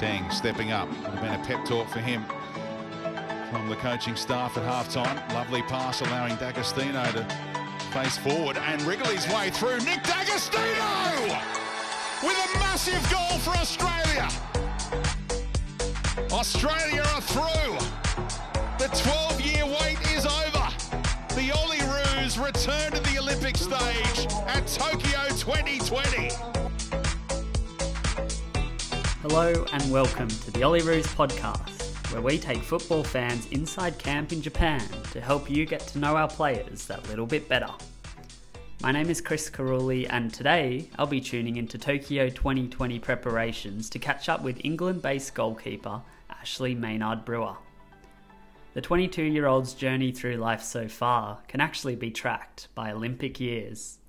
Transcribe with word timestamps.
Tang 0.00 0.30
stepping 0.30 0.72
up. 0.72 0.88
Would 0.88 1.10
have 1.10 1.20
been 1.20 1.34
a 1.34 1.44
pep 1.44 1.62
talk 1.66 1.86
for 1.86 1.98
him 1.98 2.24
from 3.50 3.68
the 3.68 3.76
coaching 3.76 4.16
staff 4.16 4.56
at 4.56 4.64
halftime. 4.64 5.14
Lovely 5.34 5.60
pass 5.64 6.00
allowing 6.00 6.36
D'Agostino 6.36 7.04
to 7.12 7.26
face 7.92 8.16
forward 8.16 8.56
and 8.56 8.80
wriggle 8.84 9.08
his 9.08 9.28
way 9.28 9.50
through. 9.50 9.76
Nick 9.80 10.02
D'Agostino 10.04 11.38
with 12.22 12.32
a 12.32 12.58
massive 12.60 13.02
goal 13.10 13.38
for 13.40 13.50
Australia. 13.50 14.26
Australia 16.32 17.02
are 17.14 17.20
through. 17.20 17.76
The 18.78 18.88
12 19.02 19.40
year 19.42 19.66
wait 19.66 20.00
is 20.16 20.24
over. 20.24 20.66
The 21.34 21.50
Olyroos 21.52 22.42
return 22.42 22.92
to 22.92 23.00
the 23.12 23.18
Olympic 23.18 23.58
stage 23.58 24.32
at 24.46 24.66
Tokyo 24.66 25.28
2020. 25.36 26.59
Hello 29.32 29.64
and 29.72 29.92
welcome 29.92 30.26
to 30.26 30.50
the 30.50 30.62
Olyroos 30.62 31.06
podcast, 31.14 32.12
where 32.12 32.20
we 32.20 32.36
take 32.36 32.64
football 32.64 33.04
fans 33.04 33.46
inside 33.52 33.96
camp 33.96 34.32
in 34.32 34.42
Japan 34.42 34.82
to 35.12 35.20
help 35.20 35.48
you 35.48 35.64
get 35.64 35.82
to 35.82 36.00
know 36.00 36.16
our 36.16 36.26
players 36.26 36.84
that 36.88 37.08
little 37.08 37.26
bit 37.26 37.48
better. 37.48 37.68
My 38.82 38.90
name 38.90 39.08
is 39.08 39.20
Chris 39.20 39.48
Caruli, 39.48 40.08
and 40.08 40.34
today 40.34 40.90
I'll 40.98 41.06
be 41.06 41.20
tuning 41.20 41.58
into 41.58 41.78
Tokyo 41.78 42.28
2020 42.28 42.98
preparations 42.98 43.88
to 43.90 44.00
catch 44.00 44.28
up 44.28 44.42
with 44.42 44.64
England 44.64 45.00
based 45.00 45.32
goalkeeper 45.32 46.02
Ashley 46.28 46.74
Maynard 46.74 47.24
Brewer. 47.24 47.54
The 48.74 48.80
22 48.80 49.22
year 49.22 49.46
old's 49.46 49.74
journey 49.74 50.10
through 50.10 50.38
life 50.38 50.62
so 50.64 50.88
far 50.88 51.38
can 51.46 51.60
actually 51.60 51.94
be 51.94 52.10
tracked 52.10 52.66
by 52.74 52.90
Olympic 52.90 53.38
years. 53.38 53.99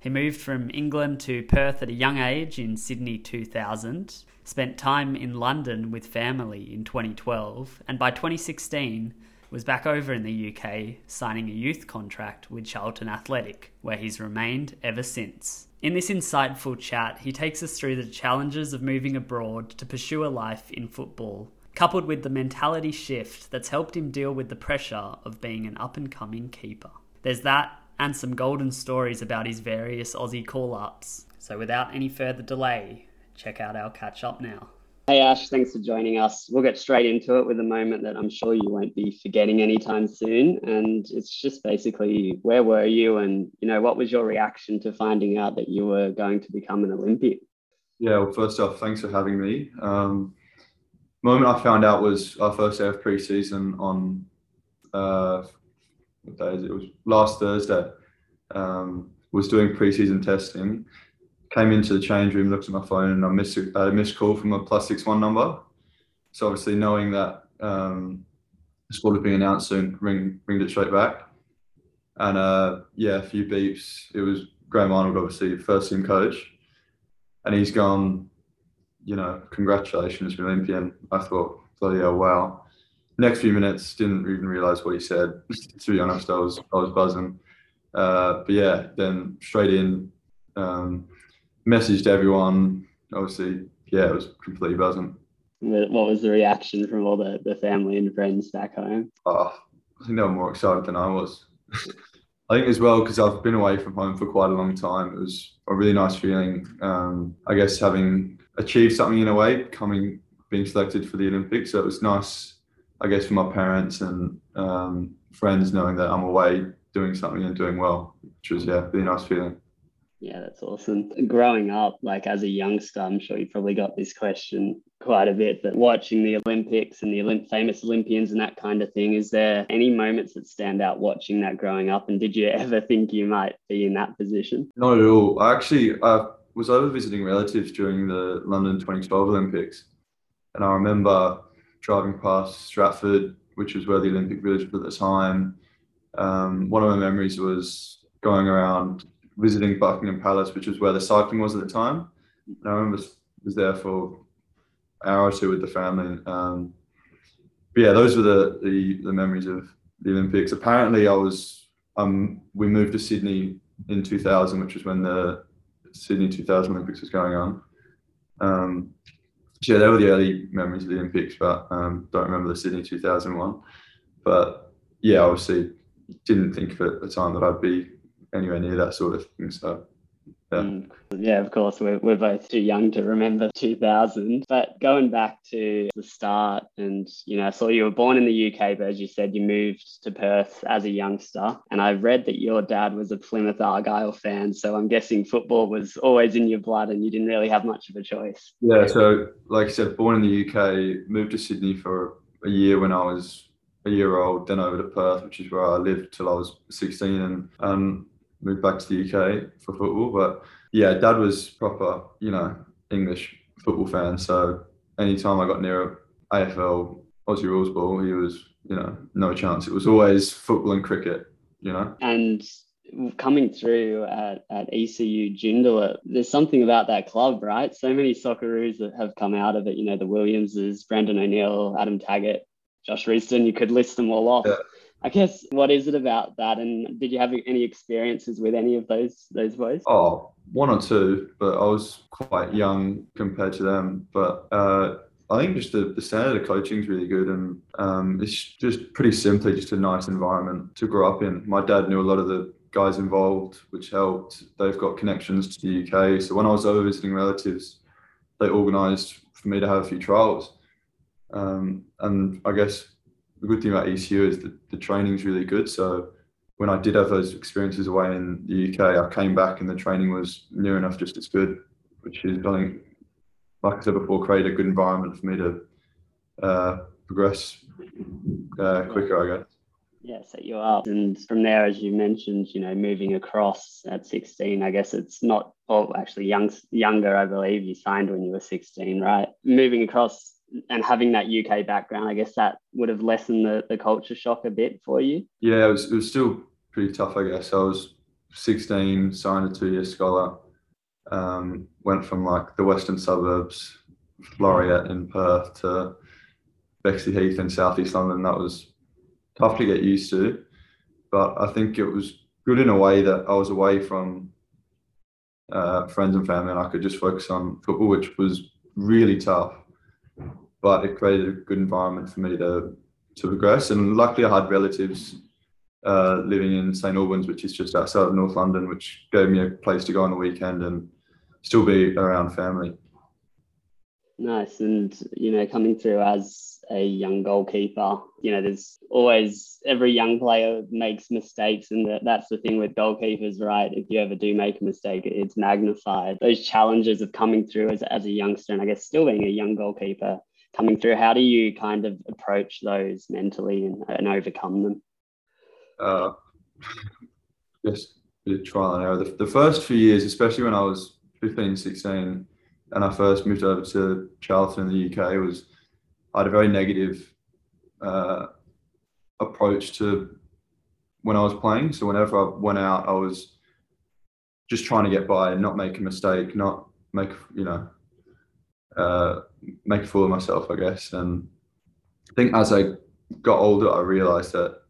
He 0.00 0.08
moved 0.08 0.40
from 0.40 0.70
England 0.72 1.20
to 1.20 1.42
Perth 1.42 1.82
at 1.82 1.90
a 1.90 1.92
young 1.92 2.16
age 2.16 2.58
in 2.58 2.78
Sydney 2.78 3.18
2000, 3.18 4.24
spent 4.44 4.78
time 4.78 5.14
in 5.14 5.34
London 5.34 5.90
with 5.90 6.06
family 6.06 6.72
in 6.72 6.84
2012, 6.84 7.82
and 7.86 7.98
by 7.98 8.10
2016 8.10 9.12
was 9.50 9.62
back 9.62 9.84
over 9.84 10.14
in 10.14 10.22
the 10.22 10.56
UK 10.56 10.94
signing 11.06 11.50
a 11.50 11.52
youth 11.52 11.86
contract 11.86 12.50
with 12.50 12.64
Charlton 12.64 13.10
Athletic, 13.10 13.72
where 13.82 13.98
he's 13.98 14.20
remained 14.20 14.74
ever 14.82 15.02
since. 15.02 15.68
In 15.82 15.92
this 15.92 16.08
insightful 16.08 16.78
chat, 16.78 17.18
he 17.18 17.30
takes 17.30 17.62
us 17.62 17.78
through 17.78 17.96
the 17.96 18.10
challenges 18.10 18.72
of 18.72 18.80
moving 18.80 19.16
abroad 19.16 19.68
to 19.70 19.84
pursue 19.84 20.24
a 20.24 20.28
life 20.28 20.70
in 20.70 20.88
football, 20.88 21.52
coupled 21.74 22.06
with 22.06 22.22
the 22.22 22.30
mentality 22.30 22.92
shift 22.92 23.50
that's 23.50 23.68
helped 23.68 23.98
him 23.98 24.10
deal 24.10 24.32
with 24.32 24.48
the 24.48 24.56
pressure 24.56 25.16
of 25.24 25.42
being 25.42 25.66
an 25.66 25.76
up 25.76 25.98
and 25.98 26.10
coming 26.10 26.48
keeper. 26.48 26.90
There's 27.22 27.42
that 27.42 27.79
and 28.00 28.16
some 28.16 28.34
golden 28.34 28.72
stories 28.72 29.20
about 29.20 29.46
his 29.46 29.60
various 29.60 30.14
Aussie 30.14 30.44
call 30.44 30.74
ups. 30.74 31.26
So 31.38 31.58
without 31.58 31.94
any 31.94 32.08
further 32.08 32.42
delay, 32.42 33.06
check 33.34 33.60
out 33.60 33.76
our 33.76 33.90
catch 33.90 34.24
up 34.24 34.40
now. 34.40 34.70
Hey 35.06 35.20
Ash, 35.20 35.50
thanks 35.50 35.72
for 35.72 35.80
joining 35.80 36.18
us. 36.18 36.48
We'll 36.50 36.62
get 36.62 36.78
straight 36.78 37.04
into 37.04 37.36
it 37.38 37.46
with 37.46 37.60
a 37.60 37.64
moment 37.64 38.02
that 38.04 38.16
I'm 38.16 38.30
sure 38.30 38.54
you 38.54 38.68
won't 38.70 38.94
be 38.94 39.18
forgetting 39.22 39.60
anytime 39.60 40.06
soon. 40.06 40.60
And 40.62 41.04
it's 41.10 41.28
just 41.28 41.62
basically 41.62 42.38
where 42.40 42.62
were 42.62 42.86
you 42.86 43.18
and 43.18 43.50
you 43.60 43.68
know 43.68 43.82
what 43.82 43.98
was 43.98 44.10
your 44.10 44.24
reaction 44.24 44.80
to 44.80 44.92
finding 44.92 45.36
out 45.36 45.56
that 45.56 45.68
you 45.68 45.84
were 45.86 46.10
going 46.10 46.40
to 46.40 46.52
become 46.52 46.84
an 46.84 46.92
Olympian? 46.92 47.40
Yeah, 47.98 48.18
well 48.18 48.32
first 48.32 48.60
off, 48.60 48.80
thanks 48.80 49.02
for 49.02 49.10
having 49.10 49.38
me. 49.38 49.70
Um, 49.82 50.34
moment 51.22 51.54
I 51.54 51.62
found 51.62 51.84
out 51.84 52.02
was 52.02 52.38
our 52.38 52.52
first 52.52 52.78
day 52.78 52.86
of 52.86 53.02
preseason 53.02 53.78
on 53.78 54.24
uh, 54.94 55.42
what 56.24 56.36
day 56.36 56.56
is 56.56 56.64
it? 56.64 56.70
it 56.70 56.74
was 56.74 56.84
last 57.04 57.38
Thursday. 57.38 57.90
Um, 58.54 59.10
was 59.32 59.48
doing 59.48 59.74
preseason 59.76 60.24
testing. 60.24 60.84
Came 61.50 61.72
into 61.72 61.94
the 61.94 62.00
change 62.00 62.34
room, 62.34 62.50
looked 62.50 62.64
at 62.64 62.70
my 62.70 62.84
phone, 62.84 63.12
and 63.12 63.24
I 63.24 63.28
missed 63.28 63.56
a, 63.56 63.78
a 63.78 63.92
missed 63.92 64.16
call 64.16 64.36
from 64.36 64.52
a 64.52 64.64
plus 64.64 64.88
six 64.88 65.06
one 65.06 65.20
number. 65.20 65.58
So 66.32 66.46
obviously, 66.46 66.76
knowing 66.76 67.10
that 67.12 67.44
um, 67.60 68.24
the 68.88 68.94
squad 68.94 69.14
was 69.14 69.22
being 69.22 69.36
announced 69.36 69.68
soon, 69.68 69.98
ring 70.00 70.40
ringed 70.46 70.62
it 70.62 70.70
straight 70.70 70.92
back. 70.92 71.28
And 72.16 72.36
uh, 72.36 72.80
yeah, 72.96 73.16
a 73.16 73.22
few 73.22 73.46
beeps. 73.46 74.06
It 74.14 74.20
was 74.20 74.42
Graham 74.68 74.92
Arnold, 74.92 75.16
obviously 75.16 75.58
first 75.58 75.90
team 75.90 76.04
coach, 76.04 76.36
and 77.44 77.54
he's 77.54 77.70
gone. 77.70 78.28
You 79.02 79.16
know, 79.16 79.42
congratulations, 79.50 80.38
Olympian. 80.38 80.92
I 81.10 81.18
thought, 81.18 81.60
bloody 81.80 82.00
hell, 82.00 82.16
wow 82.16 82.64
next 83.20 83.40
few 83.40 83.52
minutes 83.52 83.94
didn't 83.94 84.22
even 84.22 84.46
realize 84.46 84.84
what 84.84 84.94
he 84.94 85.00
said. 85.00 85.42
to 85.80 85.92
be 85.92 86.00
honest, 86.00 86.30
I 86.30 86.38
was 86.38 86.58
I 86.72 86.76
was 86.76 86.90
buzzing. 86.90 87.38
Uh, 87.94 88.44
but 88.46 88.50
yeah, 88.50 88.86
then 88.96 89.36
straight 89.40 89.74
in, 89.74 90.10
um, 90.56 91.06
messaged 91.66 92.06
everyone. 92.06 92.86
Obviously, 93.12 93.66
yeah, 93.86 94.06
it 94.06 94.14
was 94.14 94.28
completely 94.44 94.76
buzzing. 94.76 95.16
What 95.60 96.06
was 96.06 96.22
the 96.22 96.30
reaction 96.30 96.86
from 96.88 97.04
all 97.04 97.16
the, 97.16 97.40
the 97.44 97.56
family 97.56 97.98
and 97.98 98.14
friends 98.14 98.50
back 98.50 98.76
home? 98.76 99.10
Oh, 99.26 99.52
I 100.00 100.04
think 100.04 100.16
they 100.16 100.22
were 100.22 100.28
more 100.28 100.50
excited 100.50 100.84
than 100.84 100.96
I 100.96 101.06
was. 101.06 101.46
I 102.50 102.56
think 102.56 102.68
as 102.68 102.80
well 102.80 103.00
because 103.00 103.18
I've 103.18 103.42
been 103.42 103.54
away 103.54 103.76
from 103.76 103.94
home 103.94 104.16
for 104.16 104.26
quite 104.26 104.50
a 104.50 104.54
long 104.54 104.74
time. 104.74 105.14
It 105.14 105.20
was 105.20 105.58
a 105.68 105.74
really 105.74 105.92
nice 105.92 106.16
feeling. 106.16 106.66
Um, 106.80 107.36
I 107.46 107.54
guess 107.54 107.78
having 107.78 108.40
achieved 108.56 108.96
something 108.96 109.20
in 109.20 109.28
a 109.28 109.34
way, 109.34 109.64
coming 109.64 110.20
being 110.48 110.66
selected 110.66 111.08
for 111.08 111.16
the 111.16 111.28
Olympics. 111.28 111.72
So 111.72 111.78
it 111.78 111.84
was 111.84 112.02
nice 112.02 112.54
I 113.00 113.08
guess 113.08 113.26
for 113.26 113.34
my 113.34 113.50
parents 113.52 114.00
and 114.00 114.38
um, 114.54 115.14
friends 115.32 115.72
knowing 115.72 115.96
that 115.96 116.10
I'm 116.10 116.24
away 116.24 116.66
doing 116.92 117.14
something 117.14 117.42
and 117.42 117.56
doing 117.56 117.78
well, 117.78 118.16
which 118.22 118.50
was 118.50 118.64
yeah, 118.64 118.88
really 118.92 119.04
nice 119.04 119.24
feeling. 119.24 119.56
Yeah, 120.20 120.40
that's 120.40 120.62
awesome. 120.62 121.10
Growing 121.26 121.70
up, 121.70 121.98
like 122.02 122.26
as 122.26 122.42
a 122.42 122.48
youngster, 122.48 123.00
I'm 123.00 123.18
sure 123.18 123.38
you 123.38 123.46
probably 123.46 123.72
got 123.72 123.96
this 123.96 124.12
question 124.12 124.82
quite 125.00 125.28
a 125.28 125.32
bit. 125.32 125.62
But 125.62 125.74
watching 125.74 126.22
the 126.22 126.36
Olympics 126.36 127.02
and 127.02 127.10
the 127.10 127.20
Olymp- 127.20 127.48
famous 127.48 127.82
Olympians 127.82 128.30
and 128.30 128.40
that 128.40 128.56
kind 128.56 128.82
of 128.82 128.92
thing, 128.92 129.14
is 129.14 129.30
there 129.30 129.64
any 129.70 129.88
moments 129.88 130.34
that 130.34 130.46
stand 130.46 130.82
out 130.82 131.00
watching 131.00 131.40
that 131.40 131.56
growing 131.56 131.88
up? 131.88 132.10
And 132.10 132.20
did 132.20 132.36
you 132.36 132.48
ever 132.48 132.80
think 132.88 133.14
you 133.14 133.26
might 133.26 133.54
be 133.70 133.86
in 133.86 133.94
that 133.94 134.18
position? 134.18 134.70
Not 134.76 134.98
at 134.98 135.06
all. 135.06 135.40
I 135.40 135.54
actually 135.54 135.94
I 136.02 136.26
was 136.54 136.68
over 136.68 136.90
visiting 136.90 137.24
relatives 137.24 137.72
during 137.72 138.06
the 138.06 138.42
London 138.44 138.78
2012 138.78 139.28
Olympics, 139.28 139.84
and 140.54 140.62
I 140.62 140.72
remember 140.72 141.40
driving 141.80 142.18
past 142.18 142.62
Stratford, 142.62 143.36
which 143.54 143.74
was 143.74 143.86
where 143.86 144.00
the 144.00 144.08
Olympic 144.08 144.42
Village 144.42 144.70
was 144.70 144.82
at 144.82 144.90
the 144.90 144.96
time. 144.96 145.56
Um, 146.16 146.68
one 146.70 146.82
of 146.82 146.90
my 146.90 146.96
memories 146.96 147.38
was 147.38 148.04
going 148.20 148.46
around 148.46 149.04
visiting 149.36 149.78
Buckingham 149.78 150.20
Palace, 150.20 150.54
which 150.54 150.66
was 150.66 150.80
where 150.80 150.92
the 150.92 151.00
cycling 151.00 151.40
was 151.40 151.54
at 151.54 151.62
the 151.62 151.72
time. 151.72 152.08
And 152.46 152.56
I 152.66 152.70
remember 152.70 153.02
was 153.44 153.54
there 153.54 153.74
for 153.74 154.18
an 155.02 155.12
hour 155.12 155.28
or 155.28 155.32
two 155.32 155.50
with 155.50 155.60
the 155.60 155.66
family. 155.66 156.18
Um, 156.26 156.74
but 157.74 157.82
yeah, 157.82 157.92
those 157.92 158.16
were 158.16 158.22
the, 158.22 158.60
the, 158.62 159.00
the 159.02 159.12
memories 159.12 159.46
of 159.46 159.68
the 160.02 160.10
Olympics. 160.10 160.52
Apparently, 160.52 161.06
I 161.06 161.12
was 161.12 161.68
um, 161.96 162.42
we 162.54 162.66
moved 162.66 162.92
to 162.92 162.98
Sydney 162.98 163.56
in 163.88 164.02
2000, 164.02 164.60
which 164.60 164.74
was 164.74 164.84
when 164.84 165.02
the 165.02 165.44
Sydney 165.92 166.28
2000 166.28 166.72
Olympics 166.72 167.00
was 167.00 167.10
going 167.10 167.34
on. 167.34 167.62
Um, 168.40 168.94
yeah, 169.62 169.78
they 169.78 169.88
were 169.88 169.98
the 169.98 170.08
early 170.08 170.48
memories 170.50 170.84
of 170.84 170.88
the 170.88 170.96
Olympics, 170.96 171.34
but 171.38 171.66
um, 171.70 172.08
don't 172.12 172.24
remember 172.24 172.48
the 172.48 172.56
Sydney 172.56 172.82
2001. 172.82 173.60
But 174.24 174.72
yeah, 175.00 175.18
obviously 175.18 175.72
didn't 176.24 176.54
think 176.54 176.72
at 176.80 177.00
the 177.00 177.08
time 177.08 177.34
that 177.34 177.42
I'd 177.42 177.60
be 177.60 177.90
anywhere 178.34 178.58
near 178.58 178.76
that 178.76 178.94
sort 178.94 179.14
of 179.14 179.26
thing. 179.36 179.50
So 179.50 179.84
yeah. 180.52 180.58
Mm. 180.58 180.90
yeah, 181.16 181.38
of 181.38 181.50
course, 181.50 181.80
we're, 181.80 181.98
we're 181.98 182.16
both 182.16 182.48
too 182.48 182.58
young 182.58 182.90
to 182.92 183.02
remember 183.02 183.50
2000. 183.56 184.44
But 184.48 184.80
going 184.80 185.10
back 185.10 185.38
to 185.50 185.88
the 185.94 186.02
start, 186.02 186.64
and 186.76 187.08
you 187.26 187.36
know, 187.36 187.46
I 187.46 187.50
saw 187.50 187.68
you 187.68 187.84
were 187.84 187.90
born 187.90 188.16
in 188.16 188.24
the 188.24 188.52
UK, 188.52 188.78
but 188.78 188.88
as 188.88 189.00
you 189.00 189.06
said, 189.06 189.34
you 189.34 189.42
moved 189.42 190.02
to 190.02 190.10
Perth 190.10 190.64
as 190.66 190.84
a 190.84 190.90
youngster. 190.90 191.56
And 191.70 191.80
I 191.80 191.92
read 191.92 192.26
that 192.26 192.40
your 192.40 192.62
dad 192.62 192.94
was 192.94 193.12
a 193.12 193.16
Plymouth 193.16 193.60
Argyle 193.60 194.12
fan. 194.12 194.52
So 194.52 194.76
I'm 194.76 194.88
guessing 194.88 195.24
football 195.24 195.68
was 195.68 195.96
always 195.96 196.34
in 196.34 196.48
your 196.48 196.60
blood 196.60 196.90
and 196.90 197.04
you 197.04 197.10
didn't 197.10 197.28
really 197.28 197.48
have 197.48 197.64
much 197.64 197.88
of 197.90 197.96
a 197.96 198.02
choice. 198.02 198.52
Yeah, 198.60 198.86
so 198.86 199.28
like 199.48 199.68
I 199.68 199.70
said, 199.70 199.96
born 199.96 200.16
in 200.16 200.22
the 200.22 200.48
UK, 200.48 201.08
moved 201.08 201.32
to 201.32 201.38
Sydney 201.38 201.76
for 201.76 202.18
a 202.44 202.48
year 202.48 202.78
when 202.78 202.92
I 202.92 203.04
was 203.04 203.48
a 203.86 203.90
year 203.90 204.18
old, 204.18 204.46
then 204.46 204.60
over 204.60 204.76
to 204.76 204.88
Perth, 204.88 205.24
which 205.24 205.40
is 205.40 205.50
where 205.50 205.64
I 205.64 205.76
lived 205.76 206.12
till 206.12 206.28
I 206.28 206.34
was 206.34 206.56
16. 206.70 207.20
And 207.20 207.48
um, 207.60 208.06
moved 208.42 208.62
back 208.62 208.78
to 208.78 208.88
the 208.88 209.02
UK 209.02 209.50
for 209.60 209.72
football. 209.72 210.10
But 210.12 210.44
yeah, 210.72 210.94
dad 210.94 211.18
was 211.18 211.50
proper, 211.50 212.02
you 212.20 212.30
know, 212.30 212.56
English 212.90 213.36
football 213.58 213.86
fan. 213.86 214.18
So 214.18 214.64
anytime 214.98 215.40
I 215.40 215.46
got 215.46 215.62
near 215.62 216.00
AFL 216.32 217.00
Aussie 217.28 217.44
rules 217.44 217.70
ball, 217.70 218.02
he 218.02 218.12
was, 218.12 218.44
you 218.68 218.76
know, 218.76 218.96
no 219.14 219.34
chance. 219.34 219.66
It 219.66 219.74
was 219.74 219.86
always 219.86 220.32
football 220.32 220.72
and 220.72 220.84
cricket, 220.84 221.26
you 221.60 221.72
know. 221.72 221.96
And 222.00 222.42
coming 223.16 223.52
through 223.52 224.04
at, 224.04 224.44
at 224.50 224.68
ECU 224.72 225.36
Joondalup, 225.36 225.98
there's 226.04 226.30
something 226.30 226.62
about 226.62 226.88
that 226.88 227.08
club, 227.08 227.42
right? 227.42 227.74
So 227.74 227.92
many 227.92 228.14
Socceroos 228.14 228.78
that 228.78 228.94
have 228.96 229.14
come 229.14 229.34
out 229.34 229.56
of 229.56 229.66
it. 229.66 229.76
You 229.76 229.84
know, 229.84 229.96
the 229.96 230.06
Williamses, 230.06 230.84
Brandon 230.84 231.18
O'Neill, 231.18 231.76
Adam 231.78 231.98
Taggart, 231.98 232.40
Josh 232.86 233.06
Risdon. 233.06 233.46
You 233.46 233.52
could 233.52 233.70
list 233.70 233.96
them 233.96 234.10
all 234.10 234.28
off. 234.28 234.46
Yeah. 234.46 234.56
I 235.02 235.08
guess 235.08 235.46
what 235.50 235.70
is 235.70 235.88
it 235.88 235.94
about 235.94 236.36
that? 236.36 236.58
And 236.58 237.00
did 237.00 237.10
you 237.10 237.18
have 237.18 237.32
any 237.46 237.62
experiences 237.62 238.40
with 238.40 238.54
any 238.54 238.76
of 238.76 238.86
those 238.86 239.26
those 239.30 239.56
boys? 239.56 239.82
Oh, 239.86 240.32
one 240.52 240.68
or 240.68 240.80
two, 240.80 241.30
but 241.38 241.56
I 241.56 241.64
was 241.64 242.02
quite 242.10 242.52
young 242.54 243.06
compared 243.16 243.54
to 243.54 243.62
them. 243.62 244.06
But 244.12 244.46
uh, 244.52 244.98
I 245.30 245.40
think 245.40 245.56
just 245.56 245.72
the, 245.72 245.92
the 245.94 246.02
standard 246.02 246.42
of 246.42 246.46
coaching 246.46 246.80
is 246.80 246.88
really 246.88 247.06
good, 247.06 247.28
and 247.28 247.60
um, 247.78 248.20
it's 248.22 248.34
just 248.34 248.92
pretty 248.92 249.12
simply 249.12 249.54
just 249.54 249.72
a 249.72 249.76
nice 249.76 250.08
environment 250.08 250.74
to 250.76 250.86
grow 250.86 251.14
up 251.14 251.22
in. 251.22 251.48
My 251.48 251.64
dad 251.64 251.88
knew 251.88 252.00
a 252.00 252.02
lot 252.02 252.18
of 252.18 252.28
the 252.28 252.52
guys 252.72 252.98
involved, 252.98 253.60
which 253.70 253.90
helped. 253.90 254.44
They've 254.58 254.78
got 254.78 254.98
connections 254.98 255.56
to 255.56 255.66
the 255.66 255.82
UK, 255.84 256.20
so 256.20 256.34
when 256.34 256.46
I 256.46 256.50
was 256.50 256.66
over 256.66 256.82
visiting 256.82 257.14
relatives, 257.14 257.78
they 258.38 258.48
organised 258.48 259.20
for 259.32 259.48
me 259.48 259.60
to 259.60 259.68
have 259.68 259.78
a 259.78 259.88
few 259.88 259.98
trials. 259.98 260.58
Um, 261.32 261.84
and 262.00 262.40
I 262.44 262.52
guess 262.52 262.88
the 263.40 263.46
good 263.46 263.62
thing 263.62 263.72
about 263.72 263.88
ECU 263.88 264.26
is 264.26 264.38
that 264.40 264.52
the 264.70 264.76
training 264.76 265.14
is 265.14 265.24
really 265.24 265.44
good. 265.44 265.68
So 265.68 266.10
when 266.56 266.68
I 266.68 266.78
did 266.80 266.94
have 266.94 267.08
those 267.08 267.34
experiences 267.34 267.86
away 267.86 268.14
in 268.14 268.44
the 268.46 268.68
UK, 268.68 268.98
I 268.98 269.14
came 269.14 269.34
back 269.34 269.60
and 269.60 269.68
the 269.68 269.74
training 269.74 270.12
was 270.12 270.46
near 270.50 270.76
enough 270.76 270.98
just 270.98 271.16
as 271.16 271.28
good, 271.28 271.58
which 272.02 272.24
is 272.24 272.44
I 272.44 272.58
think 272.58 272.82
like 273.62 273.78
I 273.78 273.80
said 273.80 273.94
before, 273.94 274.24
create 274.24 274.46
a 274.46 274.50
good 274.50 274.66
environment 274.66 275.18
for 275.18 275.26
me 275.26 275.36
to 275.36 275.60
uh, 276.42 276.78
progress 277.06 277.58
uh, 278.58 278.82
quicker, 278.90 279.34
I 279.34 279.38
guess. 279.38 279.46
Yeah, 280.02 280.20
set 280.26 280.44
you 280.46 280.56
up. 280.56 280.86
And 280.86 281.18
from 281.26 281.42
there, 281.42 281.66
as 281.66 281.78
you 281.78 281.92
mentioned, 281.92 282.48
you 282.54 282.60
know, 282.62 282.74
moving 282.74 283.16
across 283.16 283.82
at 283.86 284.06
16, 284.06 284.62
I 284.62 284.70
guess 284.70 284.94
it's 284.94 285.22
not, 285.22 285.52
oh, 285.68 285.92
actually 285.94 286.24
young, 286.24 286.50
younger, 286.70 287.14
I 287.14 287.26
believe 287.26 287.64
you 287.64 287.74
signed 287.74 288.10
when 288.10 288.22
you 288.22 288.32
were 288.32 288.40
16, 288.40 289.00
right? 289.00 289.28
Moving 289.44 289.82
across 289.82 290.32
and 290.68 290.84
having 290.84 291.12
that 291.12 291.26
UK 291.26 291.66
background, 291.66 292.08
I 292.08 292.14
guess 292.14 292.34
that 292.34 292.58
would 292.72 292.88
have 292.88 293.02
lessened 293.02 293.44
the, 293.44 293.64
the 293.68 293.78
culture 293.78 294.14
shock 294.14 294.44
a 294.44 294.50
bit 294.50 294.80
for 294.84 295.00
you. 295.00 295.26
Yeah, 295.40 295.66
it 295.66 295.70
was, 295.70 295.92
it 295.92 295.94
was 295.94 296.08
still 296.08 296.42
pretty 296.72 296.92
tough, 296.92 297.16
I 297.16 297.28
guess. 297.28 297.52
I 297.52 297.58
was 297.58 297.94
16, 298.32 299.12
signed 299.12 299.50
a 299.50 299.54
two 299.54 299.72
year 299.72 299.84
scholar 299.84 300.38
um, 301.10 301.66
went 301.82 302.04
from 302.04 302.24
like 302.24 302.56
the 302.56 302.64
western 302.64 302.98
suburbs, 302.98 303.78
Floreat 304.36 304.90
in 304.90 305.08
Perth 305.08 305.54
to 305.60 305.96
Bexley 306.82 307.12
Heath 307.12 307.38
in 307.38 307.50
southeast 307.50 307.94
London. 307.94 308.22
That 308.22 308.38
was 308.38 308.72
tough 309.36 309.58
to 309.58 309.66
get 309.66 309.82
used 309.82 310.10
to, 310.10 310.44
but 311.10 311.34
I 311.40 311.52
think 311.52 311.78
it 311.78 311.86
was 311.86 312.18
good 312.46 312.58
in 312.58 312.68
a 312.68 312.76
way 312.76 313.02
that 313.02 313.24
I 313.28 313.34
was 313.34 313.50
away 313.50 313.80
from 313.80 314.30
uh, 315.52 315.88
friends 315.88 316.14
and 316.14 316.26
family, 316.26 316.52
and 316.52 316.60
I 316.60 316.68
could 316.68 316.82
just 316.82 316.98
focus 316.98 317.30
on 317.30 317.60
football, 317.62 317.88
which 317.88 318.16
was 318.18 318.50
really 318.76 319.18
tough. 319.18 319.54
But 320.62 320.84
it 320.84 320.96
created 320.96 321.28
a 321.28 321.32
good 321.32 321.58
environment 321.58 322.10
for 322.10 322.20
me 322.20 322.36
to 322.36 322.76
to 323.16 323.28
progress, 323.28 323.70
and 323.70 323.96
luckily 323.96 324.24
I 324.24 324.40
had 324.40 324.50
relatives 324.50 325.16
uh, 325.84 326.22
living 326.24 326.56
in 326.56 326.74
St 326.74 326.96
Albans, 326.96 327.26
which 327.26 327.44
is 327.44 327.52
just 327.52 327.74
outside 327.74 328.02
of 328.02 328.14
North 328.14 328.36
London, 328.36 328.68
which 328.68 329.06
gave 329.12 329.28
me 329.28 329.40
a 329.40 329.50
place 329.50 329.84
to 329.84 329.92
go 329.92 330.04
on 330.04 330.10
the 330.10 330.16
weekend 330.16 330.62
and 330.62 330.88
still 331.42 331.64
be 331.64 331.96
around 331.96 332.30
family. 332.30 332.74
Nice. 334.18 334.60
And, 334.60 334.94
you 335.16 335.32
know, 335.32 335.46
coming 335.46 335.78
through 335.78 336.02
as 336.02 336.58
a 336.70 336.84
young 336.84 337.22
goalkeeper, 337.22 338.00
you 338.20 338.30
know, 338.30 338.42
there's 338.42 338.78
always 338.90 339.58
every 339.64 339.92
young 339.92 340.18
player 340.18 340.62
makes 340.70 341.10
mistakes. 341.10 341.70
And 341.70 342.00
that's 342.04 342.28
the 342.28 342.36
thing 342.36 342.58
with 342.58 342.74
goalkeepers, 342.74 343.40
right? 343.40 343.70
If 343.72 343.86
you 343.88 343.98
ever 343.98 344.14
do 344.14 344.34
make 344.34 344.60
a 344.60 344.64
mistake, 344.64 345.06
it's 345.06 345.38
magnified. 345.38 346.18
Those 346.20 346.46
challenges 346.46 347.00
of 347.00 347.12
coming 347.12 347.46
through 347.46 347.70
as, 347.70 347.82
as 347.84 348.04
a 348.04 348.10
youngster, 348.10 348.52
and 348.52 348.60
I 348.60 348.66
guess 348.66 348.84
still 348.84 349.06
being 349.06 349.24
a 349.24 349.28
young 349.28 349.54
goalkeeper 349.54 350.20
coming 350.60 350.78
through, 350.78 350.96
how 350.96 351.14
do 351.14 351.20
you 351.20 351.54
kind 351.54 351.86
of 351.86 351.96
approach 352.06 352.60
those 352.62 353.06
mentally 353.08 353.64
and, 353.64 353.82
and 353.88 354.06
overcome 354.06 354.62
them? 354.62 354.82
Uh, 355.78 356.12
just 357.66 357.94
trial 358.44 358.74
and 358.74 358.84
error. 358.84 358.96
The, 358.98 359.16
the 359.18 359.26
first 359.26 359.64
few 359.64 359.78
years, 359.78 360.04
especially 360.04 360.44
when 360.44 360.52
I 360.52 360.60
was 360.60 360.98
15, 361.22 361.56
16, 361.56 362.26
and 362.72 362.84
I 362.84 362.90
first 362.92 363.24
moved 363.24 363.42
over 363.42 363.62
to 363.62 364.10
Charlton 364.20 364.68
in 364.68 364.74
the 364.74 365.02
UK, 365.02 365.14
was 365.14 365.46
I 366.14 366.20
had 366.20 366.26
a 366.26 366.30
very 366.30 366.48
negative 366.48 367.10
uh, 367.80 368.26
approach 369.18 369.78
to 369.78 370.18
when 371.02 371.16
I 371.16 371.22
was 371.22 371.32
playing. 371.34 371.72
So 371.72 371.86
whenever 371.86 372.18
I 372.18 372.38
went 372.38 372.58
out, 372.58 372.86
I 372.86 372.92
was 372.92 373.38
just 374.50 374.66
trying 374.66 374.84
to 374.84 374.90
get 374.90 375.08
by 375.08 375.32
and 375.32 375.40
not 375.40 375.56
make 375.56 375.78
a 375.78 375.82
mistake, 375.82 376.36
not 376.36 376.68
make 376.92 377.10
you 377.34 377.44
know 377.44 377.68
uh, 378.76 379.20
make 379.64 379.82
a 379.82 379.86
fool 379.86 380.04
of 380.04 380.10
myself, 380.10 380.50
I 380.50 380.56
guess. 380.56 380.92
And 380.92 381.28
I 382.10 382.14
think 382.14 382.34
as 382.34 382.52
I 382.52 382.64
got 383.22 383.38
older, 383.38 383.72
I 383.72 383.80
realised 383.80 384.32
that 384.32 384.60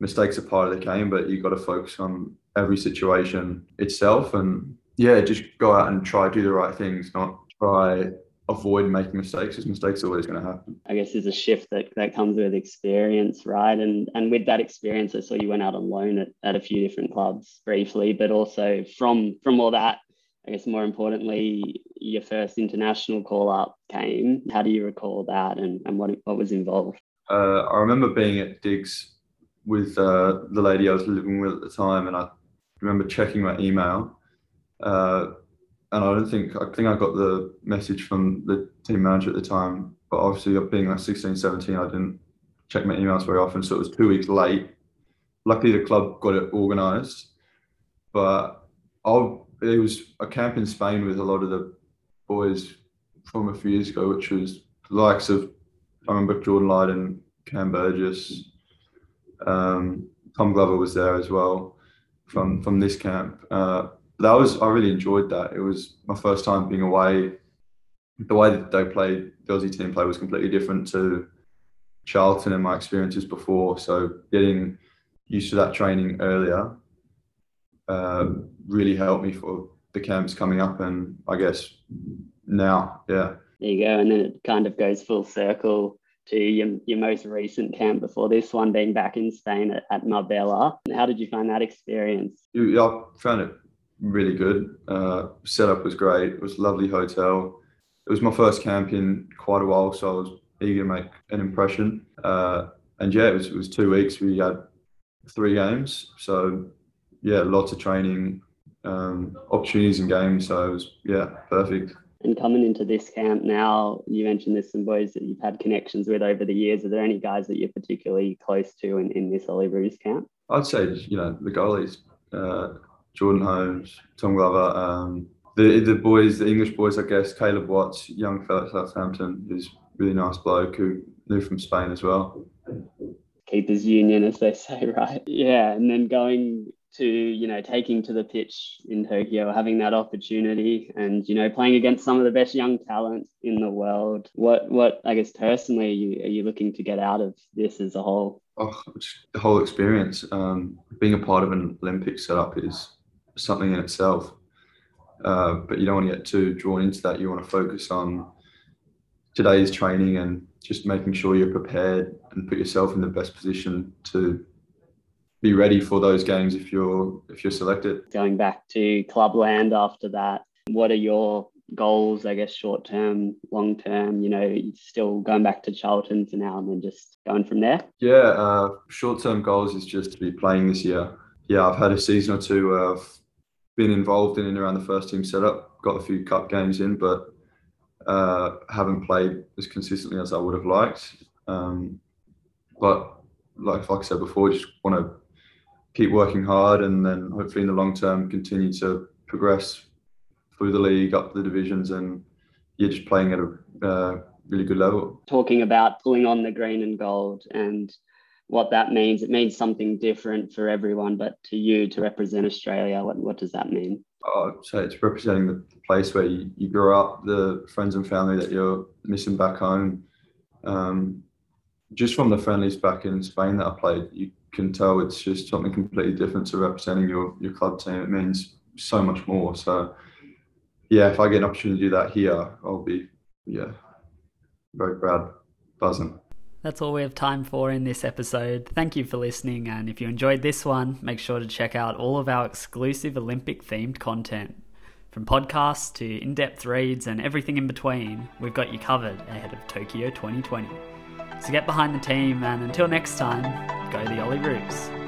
mistakes 0.00 0.38
are 0.38 0.42
part 0.42 0.72
of 0.72 0.78
the 0.78 0.84
game, 0.84 1.10
but 1.10 1.28
you 1.28 1.42
got 1.42 1.50
to 1.50 1.56
focus 1.56 1.98
on 1.98 2.34
every 2.56 2.76
situation 2.76 3.66
itself 3.78 4.34
and 4.34 4.76
yeah, 4.96 5.20
just 5.20 5.42
go 5.58 5.72
out 5.74 5.88
and 5.88 6.04
try 6.04 6.28
do 6.28 6.42
the 6.42 6.52
right 6.52 6.74
things, 6.74 7.10
not 7.14 7.38
try 7.58 8.10
avoid 8.48 8.86
making 8.90 9.16
mistakes 9.16 9.56
because 9.56 9.66
mistakes 9.66 10.02
are 10.02 10.08
always 10.08 10.26
going 10.26 10.40
to 10.40 10.46
happen. 10.46 10.76
I 10.86 10.94
guess 10.94 11.12
there's 11.12 11.26
a 11.26 11.32
shift 11.32 11.68
that, 11.70 11.88
that 11.96 12.14
comes 12.14 12.36
with 12.36 12.54
experience, 12.54 13.46
right? 13.46 13.78
And 13.78 14.08
and 14.14 14.30
with 14.30 14.46
that 14.46 14.60
experience, 14.60 15.14
I 15.14 15.20
saw 15.20 15.34
you 15.34 15.48
went 15.48 15.62
out 15.62 15.74
on 15.74 15.88
loan 15.88 16.18
at, 16.18 16.28
at 16.42 16.56
a 16.56 16.60
few 16.60 16.86
different 16.86 17.12
clubs 17.12 17.60
briefly, 17.64 18.12
but 18.12 18.30
also 18.30 18.84
from 18.98 19.38
from 19.42 19.60
all 19.60 19.70
that, 19.70 19.98
I 20.46 20.52
guess 20.52 20.66
more 20.66 20.84
importantly, 20.84 21.82
your 21.96 22.22
first 22.22 22.58
international 22.58 23.22
call 23.22 23.50
up 23.50 23.76
came. 23.90 24.42
How 24.52 24.62
do 24.62 24.70
you 24.70 24.84
recall 24.84 25.24
that 25.24 25.58
and, 25.58 25.80
and 25.86 25.98
what 25.98 26.10
what 26.24 26.36
was 26.36 26.52
involved? 26.52 27.00
Uh, 27.30 27.62
I 27.62 27.78
remember 27.78 28.10
being 28.10 28.38
at 28.40 28.60
Digs 28.60 29.14
with 29.64 29.96
uh, 29.96 30.40
the 30.50 30.60
lady 30.60 30.88
I 30.88 30.92
was 30.92 31.06
living 31.06 31.40
with 31.40 31.54
at 31.54 31.60
the 31.62 31.70
time, 31.70 32.06
and 32.06 32.16
I 32.16 32.28
remember 32.82 33.04
checking 33.04 33.42
my 33.42 33.56
email 33.58 34.18
uh, 34.82 35.26
and 35.92 36.04
I 36.04 36.12
don't 36.12 36.28
think 36.28 36.56
I 36.56 36.66
think 36.74 36.88
I 36.88 36.96
got 36.96 37.14
the 37.14 37.54
message 37.62 38.06
from 38.06 38.42
the 38.46 38.68
team 38.84 39.02
manager 39.02 39.30
at 39.30 39.36
the 39.36 39.42
time, 39.42 39.96
but 40.10 40.18
obviously 40.18 40.58
being 40.68 40.88
like 40.88 40.98
16, 40.98 41.36
17, 41.36 41.76
I 41.76 41.84
didn't 41.84 42.18
check 42.68 42.84
my 42.84 42.96
emails 42.96 43.24
very 43.24 43.38
often, 43.38 43.62
so 43.62 43.76
it 43.76 43.78
was 43.78 43.90
two 43.90 44.08
weeks 44.08 44.28
late. 44.28 44.70
Luckily, 45.46 45.72
the 45.72 45.84
club 45.84 46.20
got 46.20 46.34
it 46.34 46.52
organised, 46.52 47.28
but 48.12 48.66
I 49.04 49.10
it 49.64 49.78
was 49.78 50.14
a 50.20 50.26
camp 50.26 50.56
in 50.56 50.66
Spain 50.66 51.04
with 51.04 51.18
a 51.18 51.22
lot 51.22 51.42
of 51.42 51.50
the 51.50 51.74
boys 52.28 52.74
from 53.24 53.48
a 53.48 53.54
few 53.54 53.72
years 53.72 53.88
ago, 53.88 54.08
which 54.08 54.30
was 54.30 54.60
the 54.88 54.96
likes 54.96 55.28
of 55.28 55.50
I 56.06 56.12
remember 56.12 56.40
Jordan 56.40 56.68
Lyden, 56.68 57.18
Cam 57.46 57.72
Burgess, 57.72 58.50
um, 59.46 60.08
Tom 60.36 60.52
Glover 60.52 60.76
was 60.76 60.94
there 60.94 61.14
as 61.16 61.30
well 61.30 61.76
from 62.26 62.62
from 62.62 62.80
this 62.80 62.96
camp. 62.96 63.44
Uh, 63.50 63.88
that 64.18 64.32
was 64.32 64.60
I 64.60 64.68
really 64.68 64.90
enjoyed 64.90 65.30
that. 65.30 65.52
It 65.52 65.60
was 65.60 65.96
my 66.06 66.14
first 66.14 66.44
time 66.44 66.68
being 66.68 66.82
away. 66.82 67.32
The 68.18 68.34
way 68.34 68.50
that 68.50 68.70
they 68.70 68.84
played, 68.84 69.32
the 69.44 69.54
Aussie 69.54 69.76
team 69.76 69.92
play 69.92 70.04
was 70.04 70.18
completely 70.18 70.48
different 70.48 70.86
to 70.92 71.26
Charlton 72.04 72.52
and 72.52 72.62
my 72.62 72.76
experiences 72.76 73.24
before. 73.24 73.78
So 73.78 74.20
getting 74.30 74.78
used 75.26 75.50
to 75.50 75.56
that 75.56 75.74
training 75.74 76.20
earlier 76.20 76.76
uh, 77.88 78.26
really 78.66 78.96
helped 78.96 79.24
me 79.24 79.32
for 79.32 79.68
the 79.92 80.00
camps 80.00 80.34
coming 80.34 80.60
up, 80.60 80.80
and 80.80 81.16
I 81.28 81.36
guess 81.36 81.68
now, 82.46 83.02
yeah. 83.08 83.34
There 83.60 83.70
you 83.70 83.84
go, 83.84 83.98
and 83.98 84.10
then 84.10 84.20
it 84.20 84.40
kind 84.44 84.66
of 84.66 84.76
goes 84.76 85.02
full 85.02 85.24
circle 85.24 85.98
to 86.26 86.36
your, 86.36 86.78
your 86.86 86.98
most 86.98 87.24
recent 87.26 87.76
camp 87.76 88.00
before 88.00 88.28
this 88.28 88.52
one 88.52 88.72
being 88.72 88.92
back 88.92 89.16
in 89.16 89.30
Spain 89.30 89.70
at, 89.70 89.84
at 89.90 90.06
Marbella. 90.06 90.78
How 90.94 91.06
did 91.06 91.18
you 91.18 91.28
find 91.28 91.50
that 91.50 91.62
experience? 91.62 92.40
Yeah, 92.54 92.82
I 92.82 93.02
found 93.18 93.42
it 93.42 93.52
really 94.00 94.34
good. 94.34 94.76
Uh, 94.88 95.28
setup 95.44 95.84
was 95.84 95.94
great. 95.94 96.34
It 96.34 96.42
was 96.42 96.58
a 96.58 96.62
lovely 96.62 96.88
hotel. 96.88 97.60
It 98.06 98.10
was 98.10 98.20
my 98.20 98.32
first 98.32 98.62
camp 98.62 98.92
in 98.92 99.28
quite 99.38 99.62
a 99.62 99.66
while, 99.66 99.92
so 99.92 100.08
I 100.08 100.12
was 100.20 100.30
eager 100.60 100.82
to 100.82 100.88
make 100.88 101.10
an 101.30 101.40
impression. 101.40 102.04
Uh, 102.22 102.68
and 102.98 103.12
yeah, 103.12 103.28
it 103.28 103.34
was, 103.34 103.46
it 103.48 103.54
was 103.54 103.68
two 103.68 103.90
weeks. 103.90 104.20
We 104.20 104.38
had 104.38 104.58
three 105.30 105.54
games, 105.54 106.12
so 106.18 106.66
yeah, 107.24 107.40
lots 107.40 107.72
of 107.72 107.78
training, 107.78 108.42
um, 108.84 109.36
opportunities 109.50 109.98
and 109.98 110.08
games. 110.08 110.46
So 110.46 110.68
it 110.68 110.70
was 110.70 110.92
yeah, 111.04 111.26
perfect. 111.48 111.94
And 112.22 112.38
coming 112.38 112.64
into 112.64 112.84
this 112.84 113.10
camp 113.10 113.42
now, 113.42 114.02
you 114.06 114.24
mentioned 114.24 114.54
there's 114.54 114.70
some 114.70 114.84
boys 114.84 115.12
that 115.14 115.22
you've 115.22 115.40
had 115.40 115.58
connections 115.58 116.06
with 116.06 116.22
over 116.22 116.44
the 116.44 116.54
years. 116.54 116.84
Are 116.84 116.88
there 116.88 117.02
any 117.02 117.18
guys 117.18 117.46
that 117.48 117.58
you're 117.58 117.72
particularly 117.74 118.38
close 118.44 118.74
to 118.74 118.98
in, 118.98 119.10
in 119.12 119.30
this 119.30 119.46
Olyroos 119.46 119.98
camp? 119.98 120.28
I'd 120.50 120.66
say 120.66 120.84
you 120.84 121.16
know 121.16 121.36
the 121.40 121.50
goalies. 121.50 121.96
Uh, 122.32 122.74
Jordan 123.14 123.42
Holmes, 123.42 124.00
Tom 124.16 124.34
Glover, 124.34 124.76
um, 124.76 125.26
the 125.56 125.80
the 125.80 125.94
boys, 125.94 126.38
the 126.38 126.46
English 126.46 126.76
boys, 126.76 126.98
I 126.98 127.02
guess. 127.02 127.32
Caleb 127.32 127.68
Watts, 127.68 128.10
young 128.10 128.46
fellow 128.46 128.66
at 128.66 128.70
Southampton, 128.70 129.46
who's 129.48 129.70
really 129.96 130.14
nice 130.14 130.36
bloke 130.36 130.76
who 130.76 131.02
knew 131.28 131.40
from 131.40 131.58
Spain 131.58 131.90
as 131.90 132.02
well. 132.02 132.44
Keepers 133.46 133.86
Union, 133.86 134.24
as 134.24 134.38
they 134.40 134.52
say, 134.52 134.86
right? 134.96 135.22
Yeah, 135.26 135.72
and 135.72 135.90
then 135.90 136.08
going 136.08 136.72
to 136.96 137.04
you 137.04 137.46
know 137.46 137.60
taking 137.60 138.02
to 138.04 138.12
the 138.12 138.24
pitch 138.24 138.80
in 138.88 139.06
Tokyo, 139.06 139.52
having 139.52 139.78
that 139.78 139.94
opportunity, 139.94 140.92
and 140.96 141.26
you 141.28 141.34
know 141.34 141.50
playing 141.50 141.74
against 141.74 142.04
some 142.04 142.18
of 142.18 142.24
the 142.24 142.30
best 142.30 142.54
young 142.54 142.78
talent 142.78 143.28
in 143.42 143.60
the 143.60 143.70
world. 143.70 144.30
What 144.34 144.70
what 144.70 145.00
I 145.04 145.14
guess 145.14 145.32
personally 145.32 145.86
are 145.86 145.94
you 145.94 146.24
are 146.24 146.28
you 146.28 146.42
looking 146.44 146.72
to 146.74 146.82
get 146.82 146.98
out 146.98 147.20
of 147.20 147.34
this 147.54 147.80
as 147.80 147.94
a 147.94 148.02
whole? 148.02 148.42
Oh, 148.56 148.82
the 149.32 149.40
whole 149.40 149.60
experience. 149.60 150.24
Um, 150.30 150.78
being 151.00 151.14
a 151.14 151.18
part 151.18 151.42
of 151.42 151.52
an 151.52 151.76
Olympic 151.82 152.18
setup 152.18 152.56
is 152.58 152.90
something 153.36 153.72
in 153.72 153.80
itself. 153.80 154.32
Uh, 155.24 155.54
but 155.54 155.78
you 155.78 155.86
don't 155.86 155.96
want 155.96 156.08
to 156.08 156.16
get 156.16 156.26
too 156.26 156.54
drawn 156.54 156.82
into 156.82 157.00
that. 157.02 157.18
You 157.18 157.30
want 157.30 157.42
to 157.42 157.50
focus 157.50 157.90
on 157.90 158.30
today's 159.34 159.70
training 159.70 160.18
and 160.18 160.46
just 160.62 160.86
making 160.86 161.12
sure 161.12 161.34
you're 161.34 161.50
prepared 161.50 162.16
and 162.32 162.48
put 162.48 162.58
yourself 162.58 162.94
in 162.94 163.00
the 163.00 163.06
best 163.06 163.34
position 163.34 163.92
to 164.04 164.44
be 165.44 165.52
ready 165.52 165.78
for 165.78 166.00
those 166.00 166.24
games 166.24 166.54
if 166.54 166.72
you're 166.72 167.20
if 167.28 167.44
you're 167.44 167.50
selected. 167.50 168.10
Going 168.10 168.38
back 168.38 168.66
to 168.68 169.04
clubland 169.10 169.74
after 169.74 170.08
that, 170.08 170.44
what 170.70 170.90
are 170.90 171.02
your 171.10 171.50
goals, 171.74 172.24
I 172.24 172.34
guess, 172.34 172.54
short 172.54 172.86
term, 172.86 173.36
long 173.50 173.76
term, 173.76 174.22
you 174.22 174.30
know, 174.30 174.56
still 174.74 175.20
going 175.20 175.42
back 175.42 175.62
to 175.64 175.72
Charlton 175.72 176.24
for 176.24 176.36
now 176.36 176.58
and 176.58 176.68
then 176.70 176.80
just 176.80 177.18
going 177.26 177.44
from 177.44 177.60
there? 177.60 177.82
Yeah, 178.00 178.32
uh, 178.44 178.70
short 178.88 179.22
term 179.22 179.42
goals 179.42 179.74
is 179.74 179.84
just 179.84 180.12
to 180.12 180.18
be 180.18 180.32
playing 180.32 180.66
this 180.66 180.82
year. 180.82 181.14
Yeah, 181.46 181.68
I've 181.68 181.78
had 181.78 181.92
a 181.92 182.00
season 182.00 182.36
or 182.36 182.40
two 182.40 182.70
where 182.70 182.94
I've 182.94 183.06
been 183.76 183.90
involved 183.90 184.38
in 184.38 184.46
and 184.46 184.56
around 184.56 184.74
the 184.74 184.86
first 184.86 185.10
team 185.10 185.24
setup, 185.24 185.78
got 185.82 185.96
a 185.96 186.02
few 186.02 186.24
cup 186.24 186.48
games 186.48 186.80
in, 186.80 186.96
but 186.96 187.34
uh, 188.06 188.52
haven't 188.70 189.04
played 189.06 189.44
as 189.58 189.66
consistently 189.66 190.18
as 190.18 190.32
I 190.32 190.38
would 190.38 190.54
have 190.54 190.64
liked. 190.64 191.16
Um, 191.46 192.00
but 192.80 193.20
like, 193.58 193.90
like 193.90 194.00
I 194.00 194.02
said 194.02 194.20
before, 194.20 194.50
just 194.50 194.66
want 194.82 194.96
to 194.96 195.23
keep 195.94 196.10
working 196.10 196.44
hard 196.44 196.82
and 196.82 197.04
then 197.04 197.30
hopefully 197.30 197.62
in 197.62 197.68
the 197.68 197.72
long 197.72 197.94
term 197.94 198.28
continue 198.28 198.72
to 198.74 199.08
progress 199.26 199.84
through 200.56 200.72
the 200.72 200.78
league, 200.78 201.14
up 201.14 201.34
the 201.34 201.42
divisions, 201.42 201.90
and 201.90 202.22
you're 202.76 202.90
just 202.90 203.06
playing 203.06 203.32
at 203.32 203.38
a 203.38 203.86
uh, 203.86 204.20
really 204.48 204.64
good 204.64 204.76
level. 204.76 205.22
Talking 205.26 205.62
about 205.62 206.02
pulling 206.02 206.26
on 206.26 206.42
the 206.42 206.50
green 206.50 206.82
and 206.82 206.98
gold 206.98 207.44
and 207.52 207.92
what 208.48 208.70
that 208.70 208.92
means, 208.92 209.22
it 209.22 209.30
means 209.30 209.56
something 209.56 209.98
different 209.98 210.52
for 210.52 210.68
everyone, 210.68 211.16
but 211.16 211.42
to 211.44 211.56
you 211.56 211.88
to 211.88 212.00
represent 212.00 212.46
Australia, 212.46 213.02
what, 213.02 213.16
what 213.16 213.38
does 213.38 213.52
that 213.52 213.70
mean? 213.70 214.04
I'd 214.36 214.52
say 214.64 214.78
it's 214.78 215.02
representing 215.02 215.46
the 215.46 215.64
place 215.86 216.14
where 216.14 216.24
you, 216.26 216.50
you 216.56 216.68
grew 216.68 216.94
up, 216.94 217.24
the 217.24 217.66
friends 217.72 217.94
and 217.94 218.06
family 218.06 218.36
that 218.36 218.50
you're 218.50 218.86
missing 219.04 219.36
back 219.36 219.56
home. 219.56 220.04
Um, 220.64 221.22
just 221.92 222.14
from 222.14 222.30
the 222.30 222.38
friendlies 222.38 222.76
back 222.76 223.04
in 223.04 223.22
Spain 223.22 223.58
that 223.58 223.66
I 223.66 223.78
played, 223.78 224.08
you 224.12 224.30
can 224.54 224.72
tell 224.72 225.00
it's 225.00 225.20
just 225.20 225.48
something 225.48 225.72
completely 225.72 226.14
different 226.14 226.46
to 226.48 226.58
representing 226.58 227.08
your, 227.08 227.34
your 227.40 227.52
club 227.52 227.78
team. 227.78 228.02
It 228.02 228.10
means 228.10 228.54
so 228.76 229.02
much 229.02 229.26
more. 229.26 229.54
So 229.54 229.94
yeah, 230.88 231.10
if 231.10 231.20
I 231.20 231.28
get 231.28 231.38
an 231.38 231.44
opportunity 231.44 231.80
to 231.82 231.86
do 231.88 231.96
that 231.96 232.10
here, 232.12 232.56
I'll 232.64 232.82
be 232.82 233.08
yeah 233.46 233.72
very 234.74 234.98
proud, 234.98 235.32
buzzing. 235.78 236.18
That's 236.62 236.80
all 236.80 236.94
we 236.94 237.02
have 237.02 237.14
time 237.14 237.44
for 237.44 237.70
in 237.70 237.84
this 237.84 238.04
episode. 238.04 238.68
Thank 238.74 238.96
you 238.96 239.04
for 239.04 239.18
listening, 239.18 239.68
and 239.68 239.88
if 239.88 240.00
you 240.00 240.08
enjoyed 240.08 240.40
this 240.40 240.64
one, 240.64 240.98
make 241.02 241.18
sure 241.18 241.38
to 241.38 241.46
check 241.46 241.74
out 241.76 241.96
all 241.96 242.18
of 242.18 242.28
our 242.28 242.46
exclusive 242.46 243.16
Olympic 243.16 243.64
themed 243.64 243.98
content. 243.98 244.62
From 245.10 245.26
podcasts 245.26 245.92
to 245.94 246.22
in 246.22 246.34
depth 246.34 246.64
reads 246.64 247.06
and 247.06 247.20
everything 247.20 247.58
in 247.58 247.66
between, 247.66 248.28
we've 248.40 248.54
got 248.54 248.72
you 248.72 248.78
covered 248.78 249.20
ahead 249.28 249.52
of 249.52 249.66
Tokyo 249.68 250.08
2020. 250.10 250.93
So 251.44 251.52
get 251.52 251.66
behind 251.66 251.94
the 251.94 251.98
team, 251.98 252.42
and 252.42 252.62
until 252.62 252.88
next 252.88 253.18
time, 253.18 253.42
go 253.92 254.02
the 254.02 254.22
Olyroos. 254.22 255.03